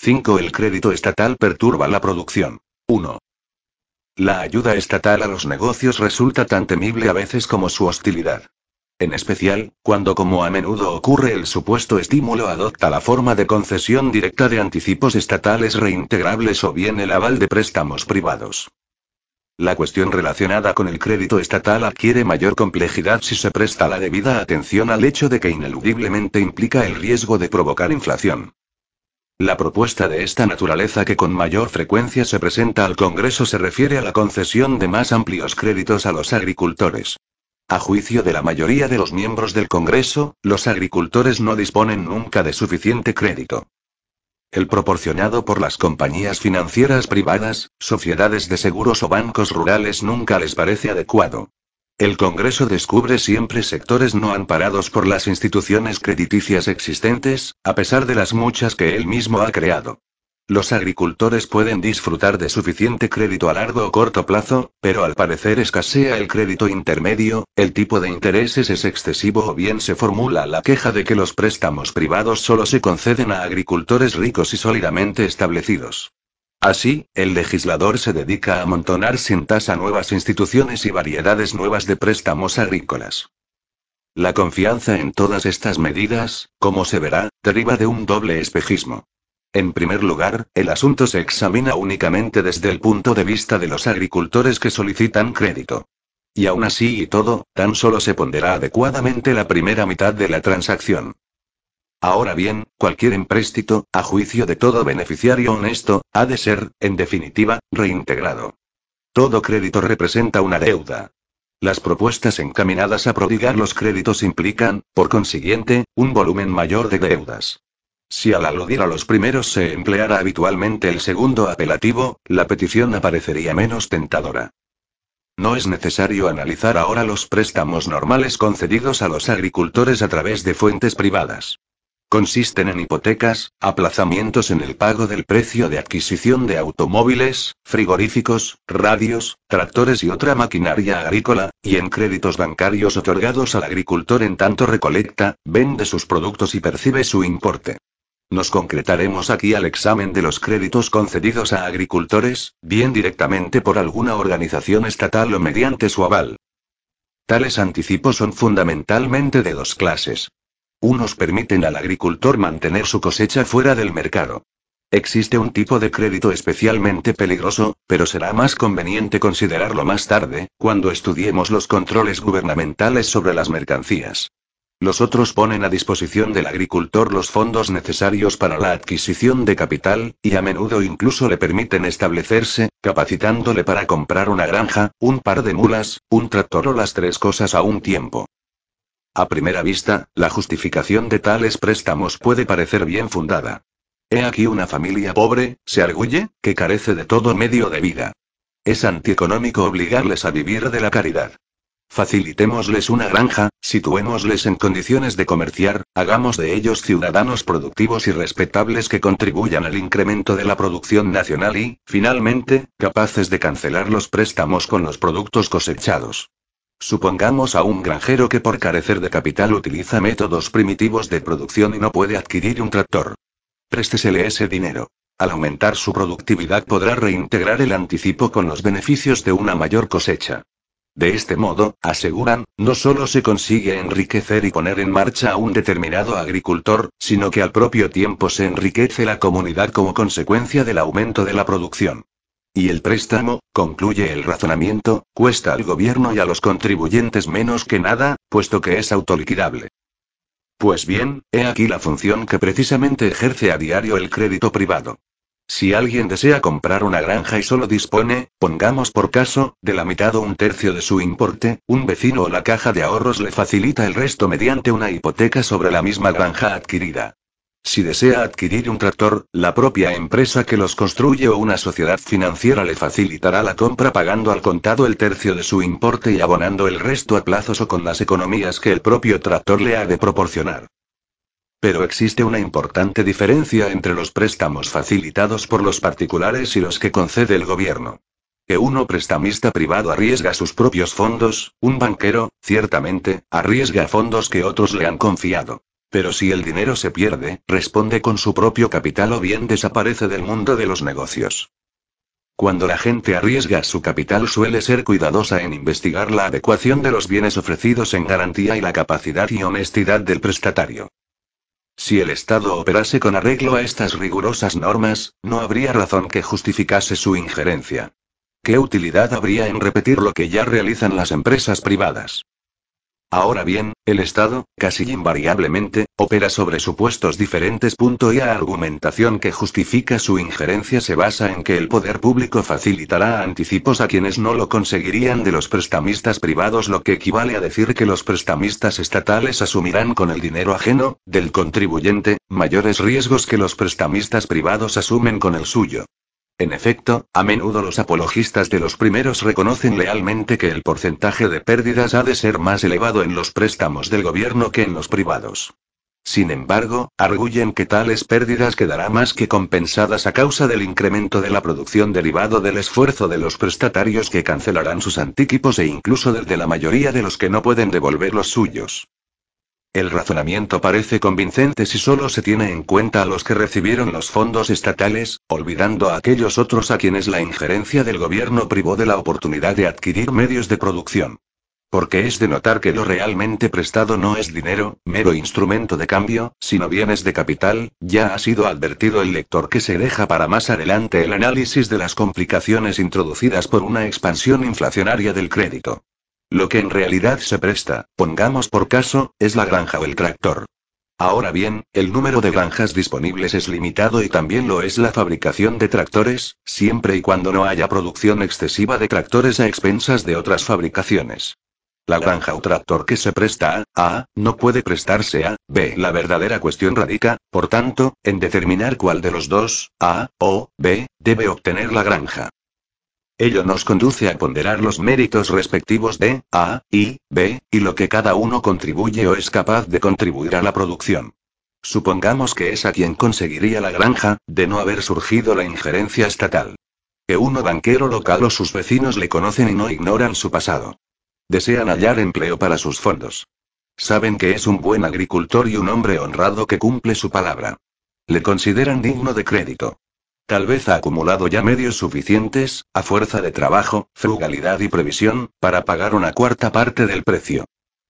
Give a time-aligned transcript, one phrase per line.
[0.00, 0.38] 5.
[0.38, 2.60] El crédito estatal perturba la producción.
[2.86, 3.18] 1.
[4.14, 8.44] La ayuda estatal a los negocios resulta tan temible a veces como su hostilidad.
[9.00, 14.12] En especial, cuando como a menudo ocurre el supuesto estímulo adopta la forma de concesión
[14.12, 18.70] directa de anticipos estatales reintegrables o bien el aval de préstamos privados.
[19.56, 24.40] La cuestión relacionada con el crédito estatal adquiere mayor complejidad si se presta la debida
[24.40, 28.52] atención al hecho de que ineludiblemente implica el riesgo de provocar inflación.
[29.40, 33.96] La propuesta de esta naturaleza que con mayor frecuencia se presenta al Congreso se refiere
[33.96, 37.18] a la concesión de más amplios créditos a los agricultores.
[37.68, 42.42] A juicio de la mayoría de los miembros del Congreso, los agricultores no disponen nunca
[42.42, 43.68] de suficiente crédito.
[44.50, 50.56] El proporcionado por las compañías financieras privadas, sociedades de seguros o bancos rurales nunca les
[50.56, 51.50] parece adecuado.
[51.98, 58.14] El Congreso descubre siempre sectores no amparados por las instituciones crediticias existentes, a pesar de
[58.14, 59.98] las muchas que él mismo ha creado.
[60.46, 65.58] Los agricultores pueden disfrutar de suficiente crédito a largo o corto plazo, pero al parecer
[65.58, 70.62] escasea el crédito intermedio, el tipo de intereses es excesivo o bien se formula la
[70.62, 76.12] queja de que los préstamos privados solo se conceden a agricultores ricos y sólidamente establecidos.
[76.60, 81.96] Así, el legislador se dedica a amontonar sin tasa nuevas instituciones y variedades nuevas de
[81.96, 83.30] préstamos agrícolas.
[84.14, 89.04] La confianza en todas estas medidas, como se verá, deriva de un doble espejismo.
[89.52, 93.86] En primer lugar, el asunto se examina únicamente desde el punto de vista de los
[93.86, 95.86] agricultores que solicitan crédito.
[96.34, 100.42] Y aún así y todo, tan solo se pondrá adecuadamente la primera mitad de la
[100.42, 101.14] transacción.
[102.00, 107.58] Ahora bien, cualquier empréstito, a juicio de todo beneficiario honesto, ha de ser, en definitiva,
[107.72, 108.54] reintegrado.
[109.12, 111.10] Todo crédito representa una deuda.
[111.60, 117.64] Las propuestas encaminadas a prodigar los créditos implican, por consiguiente, un volumen mayor de deudas.
[118.08, 123.54] Si al aludir a los primeros se empleara habitualmente el segundo apelativo, la petición aparecería
[123.54, 124.50] menos tentadora.
[125.36, 130.54] No es necesario analizar ahora los préstamos normales concedidos a los agricultores a través de
[130.54, 131.58] fuentes privadas.
[132.10, 139.36] Consisten en hipotecas, aplazamientos en el pago del precio de adquisición de automóviles, frigoríficos, radios,
[139.46, 145.36] tractores y otra maquinaria agrícola, y en créditos bancarios otorgados al agricultor en tanto recolecta,
[145.44, 147.76] vende sus productos y percibe su importe.
[148.30, 154.16] Nos concretaremos aquí al examen de los créditos concedidos a agricultores, bien directamente por alguna
[154.16, 156.38] organización estatal o mediante su aval.
[157.26, 160.30] Tales anticipos son fundamentalmente de dos clases.
[160.80, 164.44] Unos permiten al agricultor mantener su cosecha fuera del mercado.
[164.92, 170.92] Existe un tipo de crédito especialmente peligroso, pero será más conveniente considerarlo más tarde, cuando
[170.92, 174.30] estudiemos los controles gubernamentales sobre las mercancías.
[174.80, 180.14] Los otros ponen a disposición del agricultor los fondos necesarios para la adquisición de capital,
[180.22, 185.54] y a menudo incluso le permiten establecerse, capacitándole para comprar una granja, un par de
[185.54, 188.28] mulas, un tractor o las tres cosas a un tiempo.
[189.18, 193.64] A primera vista, la justificación de tales préstamos puede parecer bien fundada.
[194.10, 198.12] He aquí una familia pobre, se arguye, que carece de todo medio de vida.
[198.64, 201.32] Es antieconómico obligarles a vivir de la caridad.
[201.88, 208.88] Facilitémosles una granja, situémosles en condiciones de comerciar, hagamos de ellos ciudadanos productivos y respetables
[208.88, 214.68] que contribuyan al incremento de la producción nacional y, finalmente, capaces de cancelar los préstamos
[214.68, 216.30] con los productos cosechados.
[216.80, 221.78] Supongamos a un granjero que por carecer de capital utiliza métodos primitivos de producción y
[221.78, 223.14] no puede adquirir un tractor.
[223.68, 224.88] Préstesele ese dinero.
[225.18, 230.44] Al aumentar su productividad podrá reintegrar el anticipo con los beneficios de una mayor cosecha.
[230.94, 235.52] De este modo, aseguran, no solo se consigue enriquecer y poner en marcha a un
[235.52, 241.24] determinado agricultor, sino que al propio tiempo se enriquece la comunidad como consecuencia del aumento
[241.24, 242.04] de la producción.
[242.58, 247.78] Y el préstamo, concluye el razonamiento, cuesta al gobierno y a los contribuyentes menos que
[247.78, 249.68] nada, puesto que es autoliquidable.
[250.56, 254.98] Pues bien, he aquí la función que precisamente ejerce a diario el crédito privado.
[255.46, 260.16] Si alguien desea comprar una granja y solo dispone, pongamos por caso, de la mitad
[260.16, 263.86] o un tercio de su importe, un vecino o la caja de ahorros le facilita
[263.86, 267.14] el resto mediante una hipoteca sobre la misma granja adquirida.
[267.64, 272.64] Si desea adquirir un tractor, la propia empresa que los construye o una sociedad financiera
[272.64, 276.80] le facilitará la compra pagando al contado el tercio de su importe y abonando el
[276.80, 280.68] resto a plazos o con las economías que el propio tractor le ha de proporcionar.
[281.60, 286.92] Pero existe una importante diferencia entre los préstamos facilitados por los particulares y los que
[286.92, 288.00] concede el gobierno.
[288.46, 294.72] Que uno prestamista privado arriesga sus propios fondos, un banquero, ciertamente, arriesga fondos que otros
[294.72, 295.62] le han confiado.
[295.90, 300.22] Pero si el dinero se pierde, responde con su propio capital o bien desaparece del
[300.22, 301.50] mundo de los negocios.
[302.36, 307.08] Cuando la gente arriesga su capital suele ser cuidadosa en investigar la adecuación de los
[307.08, 310.88] bienes ofrecidos en garantía y la capacidad y honestidad del prestatario.
[311.76, 316.96] Si el Estado operase con arreglo a estas rigurosas normas, no habría razón que justificase
[316.96, 317.92] su injerencia.
[318.42, 322.24] ¿Qué utilidad habría en repetir lo que ya realizan las empresas privadas?
[323.10, 327.74] Ahora bien, el Estado, casi invariablemente, opera sobre supuestos diferentes.
[327.80, 333.22] Y la argumentación que justifica su injerencia se basa en que el poder público facilitará
[333.22, 337.72] anticipos a quienes no lo conseguirían de los prestamistas privados, lo que equivale a decir
[337.72, 343.54] que los prestamistas estatales asumirán con el dinero ajeno, del contribuyente, mayores riesgos que los
[343.54, 345.86] prestamistas privados asumen con el suyo.
[346.40, 351.40] En efecto, a menudo los apologistas de los primeros reconocen lealmente que el porcentaje de
[351.40, 355.54] pérdidas ha de ser más elevado en los préstamos del gobierno que en los privados.
[356.04, 361.30] Sin embargo, arguyen que tales pérdidas quedarán más que compensadas a causa del incremento de
[361.30, 366.24] la producción derivado del esfuerzo de los prestatarios que cancelarán sus antíquipos e incluso del
[366.24, 368.86] de la mayoría de los que no pueden devolver los suyos.
[369.74, 374.10] El razonamiento parece convincente si solo se tiene en cuenta a los que recibieron los
[374.10, 378.96] fondos estatales, olvidando a aquellos otros a quienes la injerencia del gobierno privó de la
[378.96, 381.18] oportunidad de adquirir medios de producción.
[381.70, 386.32] Porque es de notar que lo realmente prestado no es dinero, mero instrumento de cambio,
[386.40, 390.48] sino bienes de capital, ya ha sido advertido el lector que se deja para más
[390.48, 395.84] adelante el análisis de las complicaciones introducidas por una expansión inflacionaria del crédito.
[396.30, 400.44] Lo que en realidad se presta, pongamos por caso, es la granja o el tractor.
[400.98, 405.56] Ahora bien, el número de granjas disponibles es limitado y también lo es la fabricación
[405.58, 410.44] de tractores, siempre y cuando no haya producción excesiva de tractores a expensas de otras
[410.44, 411.36] fabricaciones.
[411.86, 415.74] La granja o tractor que se presta a A, no puede prestarse a B.
[415.78, 420.88] La verdadera cuestión radica, por tanto, en determinar cuál de los dos, A o B,
[420.98, 422.28] debe obtener la granja.
[423.20, 427.88] Ello nos conduce a ponderar los méritos respectivos de A y B, y lo que
[427.88, 431.14] cada uno contribuye o es capaz de contribuir a la producción.
[431.60, 436.54] Supongamos que es a quien conseguiría la granja, de no haber surgido la injerencia estatal.
[437.08, 440.76] Que uno banquero local o sus vecinos le conocen y no ignoran su pasado.
[441.28, 443.26] Desean hallar empleo para sus fondos.
[443.76, 447.56] Saben que es un buen agricultor y un hombre honrado que cumple su palabra.
[448.06, 449.80] Le consideran digno de crédito.
[450.28, 455.64] Tal vez ha acumulado ya medios suficientes, a fuerza de trabajo, frugalidad y previsión, para
[455.64, 457.46] pagar una cuarta parte del precio.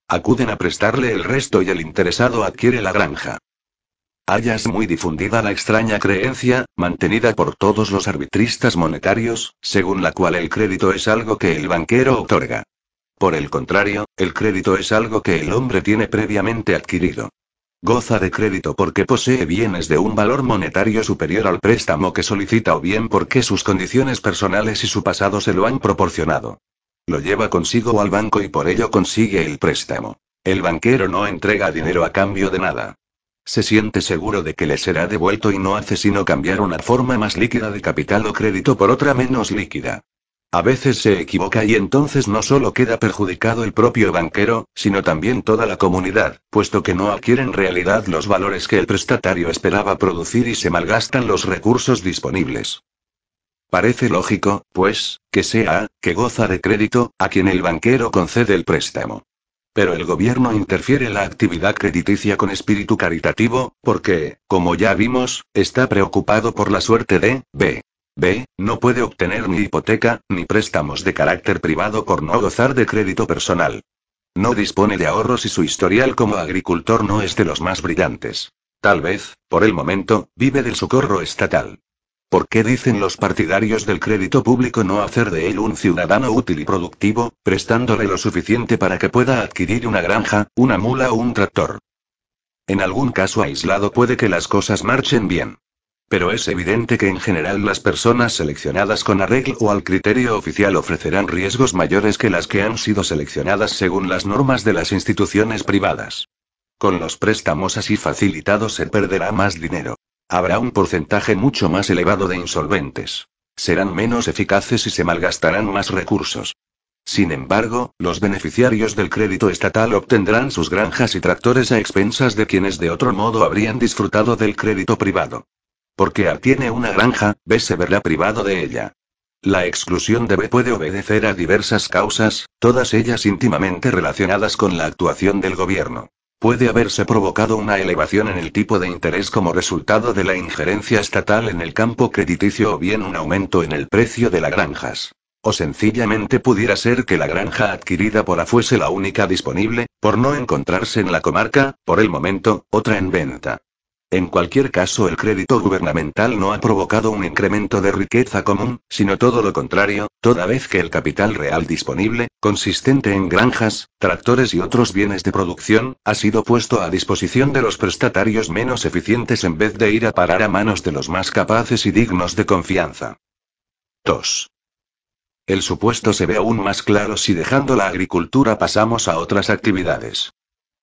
[0.07, 3.39] Acuden a prestarle el resto y el interesado adquiere la granja.
[4.25, 10.35] Hayas muy difundida la extraña creencia, mantenida por todos los arbitristas monetarios, según la cual
[10.35, 12.63] el crédito es algo que el banquero otorga.
[13.17, 17.31] Por el contrario, el crédito es algo que el hombre tiene previamente adquirido.
[17.81, 22.75] Goza de crédito porque posee bienes de un valor monetario superior al préstamo que solicita
[22.75, 26.59] o bien porque sus condiciones personales y su pasado se lo han proporcionado.
[27.07, 30.17] Lo lleva consigo al banco y por ello consigue el préstamo.
[30.43, 32.95] El banquero no entrega dinero a cambio de nada.
[33.45, 37.17] Se siente seguro de que le será devuelto y no hace sino cambiar una forma
[37.17, 40.01] más líquida de capital o crédito por otra menos líquida.
[40.51, 45.43] A veces se equivoca y entonces no solo queda perjudicado el propio banquero, sino también
[45.43, 49.99] toda la comunidad, puesto que no adquiere en realidad los valores que el prestatario esperaba
[49.99, 52.81] producir y se malgastan los recursos disponibles.
[53.69, 58.65] Parece lógico, pues, que sea, que goza de crédito, a quien el banquero concede el
[58.65, 59.27] préstamo.
[59.73, 65.87] Pero el gobierno interfiere la actividad crediticia con espíritu caritativo, porque, como ya vimos, está
[65.87, 67.83] preocupado por la suerte de B.
[68.15, 68.45] B.
[68.57, 73.27] No puede obtener ni hipoteca, ni préstamos de carácter privado por no gozar de crédito
[73.27, 73.83] personal.
[74.35, 78.51] No dispone de ahorros y su historial como agricultor no es de los más brillantes.
[78.81, 81.79] Tal vez, por el momento, vive del socorro estatal.
[82.29, 86.59] ¿Por qué dicen los partidarios del crédito público no hacer de él un ciudadano útil
[86.59, 91.33] y productivo, prestándole lo suficiente para que pueda adquirir una granja, una mula o un
[91.33, 91.79] tractor?
[92.67, 95.57] En algún caso aislado puede que las cosas marchen bien.
[96.09, 101.27] Pero es evidente que en general las personas seleccionadas con arreglo al criterio oficial ofrecerán
[101.27, 106.27] riesgos mayores que las que han sido seleccionadas según las normas de las instituciones privadas.
[106.79, 109.97] Con los préstamos así facilitados se perderá más dinero.
[110.27, 113.27] Habrá un porcentaje mucho más elevado de insolventes.
[113.55, 116.55] Serán menos eficaces y se malgastarán más recursos.
[117.05, 122.47] Sin embargo, los beneficiarios del crédito estatal obtendrán sus granjas y tractores a expensas de
[122.47, 125.45] quienes de otro modo habrían disfrutado del crédito privado.
[125.99, 128.93] Porque A tiene una granja, B se verá privado de ella.
[129.41, 134.85] La exclusión de B puede obedecer a diversas causas, todas ellas íntimamente relacionadas con la
[134.85, 136.07] actuación del gobierno.
[136.39, 141.01] puede haberse provocado una elevación en el tipo de interés como resultado de la injerencia
[141.01, 145.11] estatal en el campo crediticio o bien un aumento en el precio de las granjas.
[145.41, 150.17] O sencillamente pudiera ser que la granja adquirida por A fuese la única disponible, por
[150.17, 153.57] no encontrarse en la comarca, por el momento, otra en venta.
[154.11, 159.19] En cualquier caso, el crédito gubernamental no ha provocado un incremento de riqueza común, sino
[159.19, 164.61] todo lo contrario, toda vez que el capital real disponible, consistente en granjas, tractores y
[164.61, 169.59] otros bienes de producción, ha sido puesto a disposición de los prestatarios menos eficientes en
[169.59, 173.17] vez de ir a parar a manos de los más capaces y dignos de confianza.
[174.05, 174.49] 2.
[175.45, 180.31] El supuesto se ve aún más claro si dejando la agricultura pasamos a otras actividades.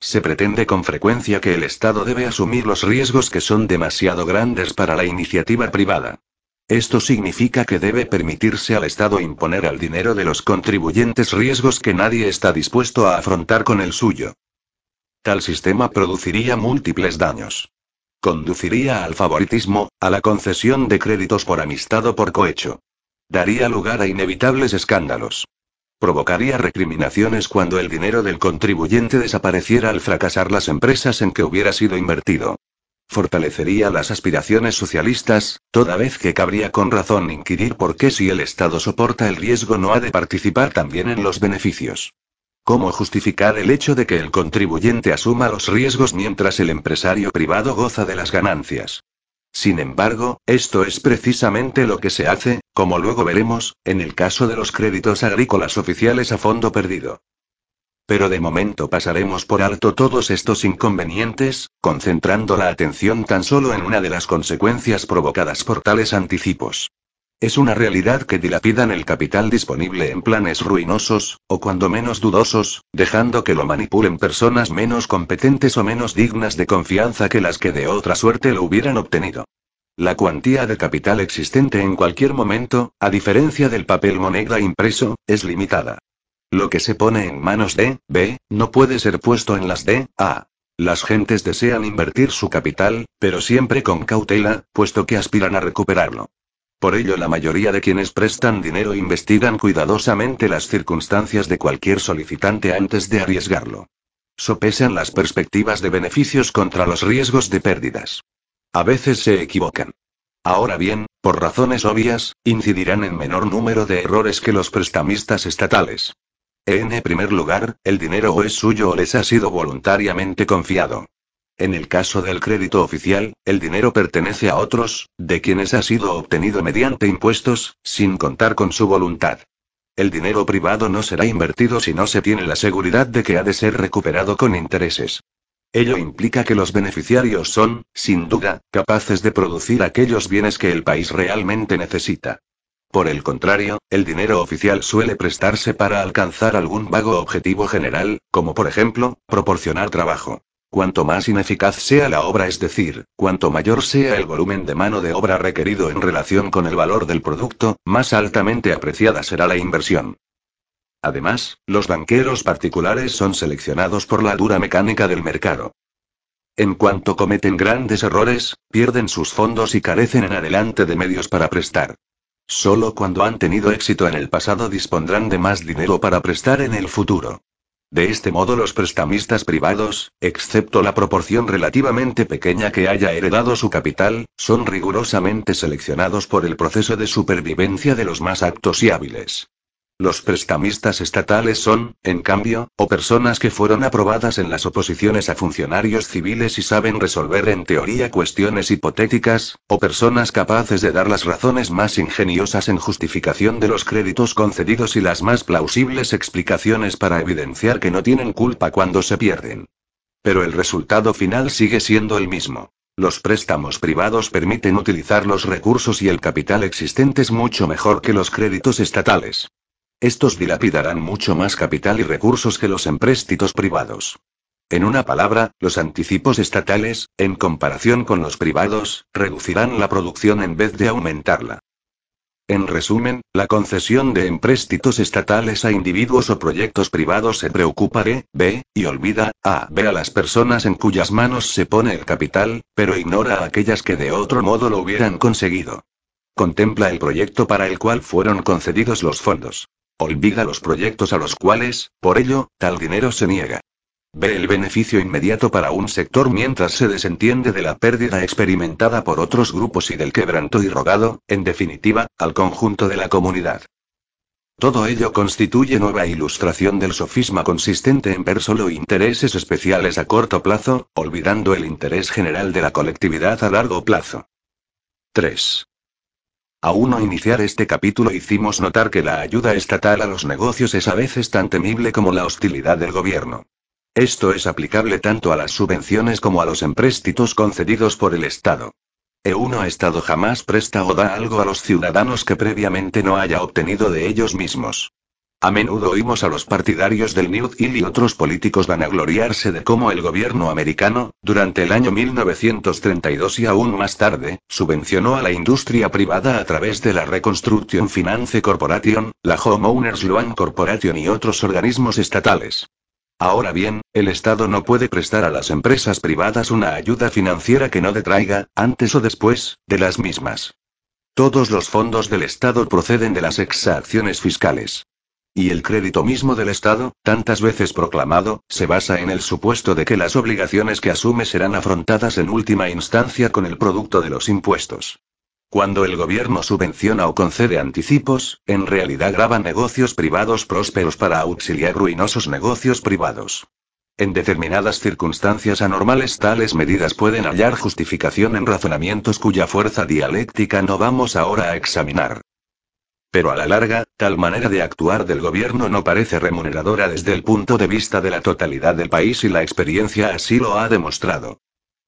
[0.00, 4.75] Se pretende con frecuencia que el Estado debe asumir los riesgos que son demasiado grandes
[4.75, 6.21] para la iniciativa privada.
[6.69, 11.95] Esto significa que debe permitirse al Estado imponer al dinero de los contribuyentes riesgos que
[11.95, 14.35] nadie está dispuesto a afrontar con el suyo.
[15.23, 17.71] Tal sistema produciría múltiples daños.
[18.21, 22.81] Conduciría al favoritismo, a la concesión de créditos por amistad o por cohecho.
[23.29, 25.47] Daría lugar a inevitables escándalos.
[25.99, 31.73] Provocaría recriminaciones cuando el dinero del contribuyente desapareciera al fracasar las empresas en que hubiera
[31.73, 32.57] sido invertido.
[33.09, 38.41] Fortalecería las aspiraciones socialistas, toda vez que cabría con razón inquirir por qué si el
[38.41, 42.12] Estado soporta el riesgo no ha de participar también en los beneficios.
[42.62, 47.75] ¿Cómo justificar el hecho de que el contribuyente asuma los riesgos mientras el empresario privado
[47.75, 49.05] goza de las ganancias?
[49.53, 54.47] Sin embargo, esto es precisamente lo que se hace, como luego veremos, en el caso
[54.47, 57.23] de los créditos agrícolas oficiales a fondo perdido.
[58.04, 63.80] Pero de momento pasaremos por alto todos estos inconvenientes, concentrando la atención tan solo en
[63.80, 66.90] una de las consecuencias provocadas por tales anticipos.
[67.40, 72.83] Es una realidad que dilapidan el capital disponible en planes ruinosos, o cuando menos dudosos,
[72.92, 77.73] dejando que lo manipulen personas menos competentes o menos dignas de confianza que las que
[77.73, 79.47] de otra suerte lo hubieran obtenido.
[79.99, 85.43] La cuantía de capital existente en cualquier momento, a diferencia del papel moneda impreso, es
[85.43, 85.99] limitada.
[86.50, 90.09] Lo que se pone en manos de B no puede ser puesto en las de
[90.19, 90.49] A.
[90.76, 96.29] Las gentes desean invertir su capital, pero siempre con cautela, puesto que aspiran a recuperarlo.
[96.79, 102.75] Por ello la mayoría de quienes prestan dinero investigan cuidadosamente las circunstancias de cualquier solicitante
[102.75, 103.87] antes de arriesgarlo.
[104.37, 108.21] Sopesan las perspectivas de beneficios contra los riesgos de pérdidas.
[108.76, 109.92] A veces se equivocan.
[110.45, 116.12] Ahora bien, por razones obvias, incidirán en menor número de errores que los prestamistas estatales.
[116.66, 121.06] En primer lugar, el dinero o es suyo o les ha sido voluntariamente confiado.
[121.56, 126.12] En el caso del crédito oficial, el dinero pertenece a otros, de quienes ha sido
[126.12, 129.38] obtenido mediante impuestos, sin contar con su voluntad.
[129.97, 133.42] El dinero privado no será invertido si no se tiene la seguridad de que ha
[133.42, 135.23] de ser recuperado con intereses.
[135.76, 140.83] Ello implica que los beneficiarios son, sin duda, capaces de producir aquellos bienes que el
[140.83, 142.38] país realmente necesita.
[142.90, 148.54] Por el contrario, el dinero oficial suele prestarse para alcanzar algún vago objetivo general, como
[148.54, 150.40] por ejemplo, proporcionar trabajo.
[150.71, 155.02] Cuanto más ineficaz sea la obra, es decir, cuanto mayor sea el volumen de mano
[155.02, 159.59] de obra requerido en relación con el valor del producto, más altamente apreciada será la
[159.59, 160.16] inversión.
[161.03, 165.73] Además, los banqueros particulares son seleccionados por la dura mecánica del mercado.
[166.57, 171.49] En cuanto cometen grandes errores, pierden sus fondos y carecen en adelante de medios para
[171.49, 171.97] prestar.
[172.49, 176.75] Solo cuando han tenido éxito en el pasado dispondrán de más dinero para prestar en
[176.75, 177.43] el futuro.
[177.91, 183.71] De este modo los prestamistas privados, excepto la proporción relativamente pequeña que haya heredado su
[183.71, 189.49] capital, son rigurosamente seleccionados por el proceso de supervivencia de los más aptos y hábiles.
[189.99, 195.35] Los prestamistas estatales son, en cambio, o personas que fueron aprobadas en las oposiciones a
[195.35, 201.25] funcionarios civiles y saben resolver en teoría cuestiones hipotéticas, o personas capaces de dar las
[201.25, 207.23] razones más ingeniosas en justificación de los créditos concedidos y las más plausibles explicaciones para
[207.23, 209.65] evidenciar que no tienen culpa cuando se pierden.
[210.21, 212.69] Pero el resultado final sigue siendo el mismo.
[212.97, 218.31] Los préstamos privados permiten utilizar los recursos y el capital existentes mucho mejor que los
[218.31, 219.49] créditos estatales.
[220.00, 224.19] Estos dilapidarán mucho más capital y recursos que los empréstitos privados.
[224.69, 230.57] En una palabra, los anticipos estatales, en comparación con los privados, reducirán la producción en
[230.57, 231.61] vez de aumentarla.
[232.47, 238.26] En resumen, la concesión de empréstitos estatales a individuos o proyectos privados se preocupa de,
[238.33, 242.61] B, y olvida, A, B a las personas en cuyas manos se pone el capital,
[242.75, 245.85] pero ignora a aquellas que de otro modo lo hubieran conseguido.
[246.35, 249.67] Contempla el proyecto para el cual fueron concedidos los fondos.
[249.99, 253.61] Olvida los proyectos a los cuales, por ello, tal dinero se niega.
[254.12, 259.21] Ve el beneficio inmediato para un sector mientras se desentiende de la pérdida experimentada por
[259.21, 263.62] otros grupos y del quebranto irrogado, en definitiva, al conjunto de la comunidad.
[264.59, 270.43] Todo ello constituye nueva ilustración del sofisma consistente en ver solo intereses especiales a corto
[270.43, 274.29] plazo, olvidando el interés general de la colectividad a largo plazo.
[275.12, 275.67] 3.
[276.66, 280.88] A uno iniciar este capítulo hicimos notar que la ayuda estatal a los negocios es
[280.88, 283.46] a veces tan temible como la hostilidad del gobierno.
[283.94, 288.73] Esto es aplicable tanto a las subvenciones como a los empréstitos concedidos por el Estado.
[289.25, 293.88] E1 Estado jamás presta o da algo a los ciudadanos que previamente no haya obtenido
[293.92, 294.92] de ellos mismos.
[295.43, 299.90] A menudo oímos a los partidarios del New Deal y otros políticos vanagloriarse de cómo
[299.90, 305.90] el gobierno americano, durante el año 1932 y aún más tarde, subvencionó a la industria
[305.90, 311.99] privada a través de la Reconstruction Finance Corporation, la Homeowners Loan Corporation y otros organismos
[311.99, 312.69] estatales.
[313.19, 317.83] Ahora bien, el Estado no puede prestar a las empresas privadas una ayuda financiera que
[317.83, 320.55] no detraiga, antes o después, de las mismas.
[321.12, 324.87] Todos los fondos del Estado proceden de las exacciones fiscales.
[325.38, 329.85] Y el crédito mismo del Estado, tantas veces proclamado, se basa en el supuesto de
[329.85, 334.31] que las obligaciones que asume serán afrontadas en última instancia con el producto de los
[334.31, 334.99] impuestos.
[335.50, 341.75] Cuando el gobierno subvenciona o concede anticipos, en realidad graba negocios privados prósperos para auxiliar
[341.75, 343.47] ruinosos negocios privados.
[343.99, 350.78] En determinadas circunstancias anormales tales medidas pueden hallar justificación en razonamientos cuya fuerza dialéctica no
[350.78, 352.23] vamos ahora a examinar.
[353.10, 357.22] Pero a la larga, tal manera de actuar del gobierno no parece remuneradora desde el
[357.22, 361.40] punto de vista de la totalidad del país y la experiencia así lo ha demostrado.